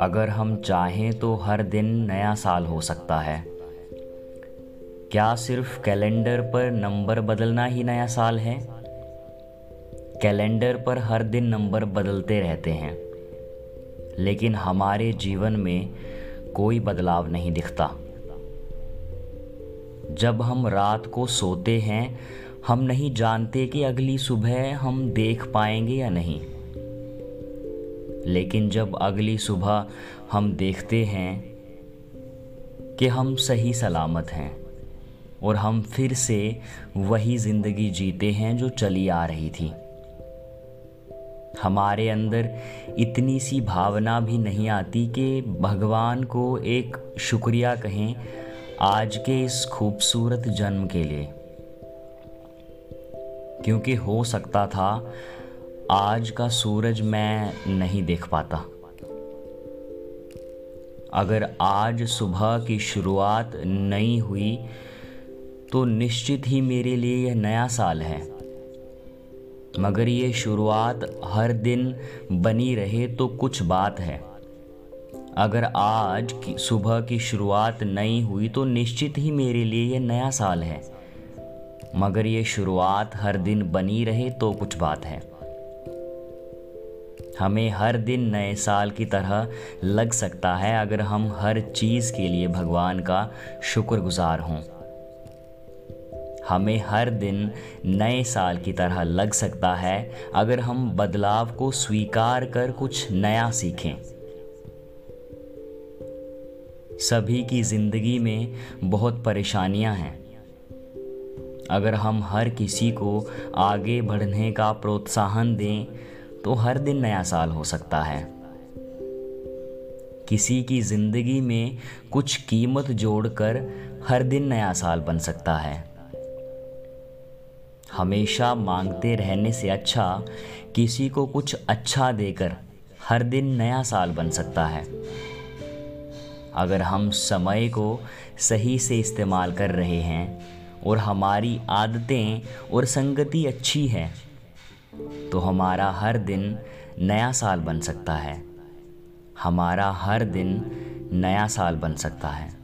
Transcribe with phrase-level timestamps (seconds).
[0.00, 3.44] अगर हम चाहें तो हर दिन नया साल हो सकता है।
[5.12, 8.68] क्या सिर्फ़ कैलेंडर पर नंबर बदलना ही नया साल है?
[10.22, 12.98] कैलेंडर पर हर दिन नंबर बदलते रहते हैं,
[14.18, 15.90] लेकिन हमारे जीवन में
[16.56, 17.90] कोई बदलाव नहीं दिखता।
[20.10, 22.20] जब हम रात को सोते हैं
[22.66, 26.40] हम नहीं जानते कि अगली सुबह हम देख पाएँगे या नहीं।
[28.26, 29.86] लेकिन जब अगली सुबह
[30.32, 31.42] हम देखते हैं
[32.98, 34.56] कि हम सही सलामत हैं
[35.42, 36.60] और हम फिर से
[36.96, 39.72] वही ज़िंदगी जीते हैं जो चली आ रही थी,
[41.62, 42.50] हमारे अंदर
[42.98, 48.14] इतनी सी भावना भी नहीं आती कि भगवान को एक शुक्रिया कहें
[48.80, 51.28] आज के इस खूबसूरत जन्म के लिए।
[53.64, 55.12] क्योंकि हो सकता था
[55.90, 58.64] आज का सूरज मैं नहीं देख पाता।
[61.14, 64.56] अगर आज सुबह की शुरुआत नहीं हुई
[65.72, 68.20] तो निश्चित ही मेरे लिए यह नया साल है।
[69.80, 71.94] मगर ये शुरुआत हर दिन
[72.32, 74.20] बनी रहे तो कुछ बात है।
[75.36, 80.30] अगर आज की सुबह की शुरुआत नहीं हुई तो निश्चित ही मेरे लिए यह नया
[80.30, 81.01] साल है।
[81.96, 85.32] मगर ये शुरुआत हर दिन बनी रहे तो कुछ बात है।
[87.38, 89.48] हमें हर दिन नए साल की तरह
[89.84, 93.30] लग सकता है अगर हम हर चीज़ के लिए भगवान का
[93.62, 94.60] शुक्रगुजार हों।
[96.48, 97.50] हमें हर दिन
[97.84, 103.50] नए साल की तरह लग सकता है अगर हम बदलाव को स्वीकार कर कुछ नया
[103.50, 103.94] सीखें।
[106.98, 108.54] सभी की ज़िंदगी में
[108.84, 110.21] बहुत परेशानियाँ हैं।
[111.72, 115.86] अगर हम हर किसी को आगे बढ़ने का प्रोत्साहन दें
[116.44, 118.32] तो हर दिन नया साल हो सकता है।
[120.28, 121.78] किसी की ज़िंदगी में
[122.12, 123.60] कुछ कीमत जोड़कर
[124.08, 125.92] हर दिन नया साल बन सकता है।
[127.92, 130.22] हमेशा मांगते रहने से अच्छा
[130.74, 132.52] किसी को कुछ अच्छा देकर
[133.08, 134.84] हर दिन नया साल बन सकता है।
[136.54, 138.00] अगर हम समय को
[138.38, 144.12] सही से इस्तेमाल कर रहे हैं और हमारी आदतें और संगति अच्छी है
[145.32, 146.58] तो हमारा हर दिन
[146.98, 148.44] नया साल बन सकता है।
[149.38, 150.70] हमारा हर दिन
[151.12, 152.61] नया साल बन सकता है।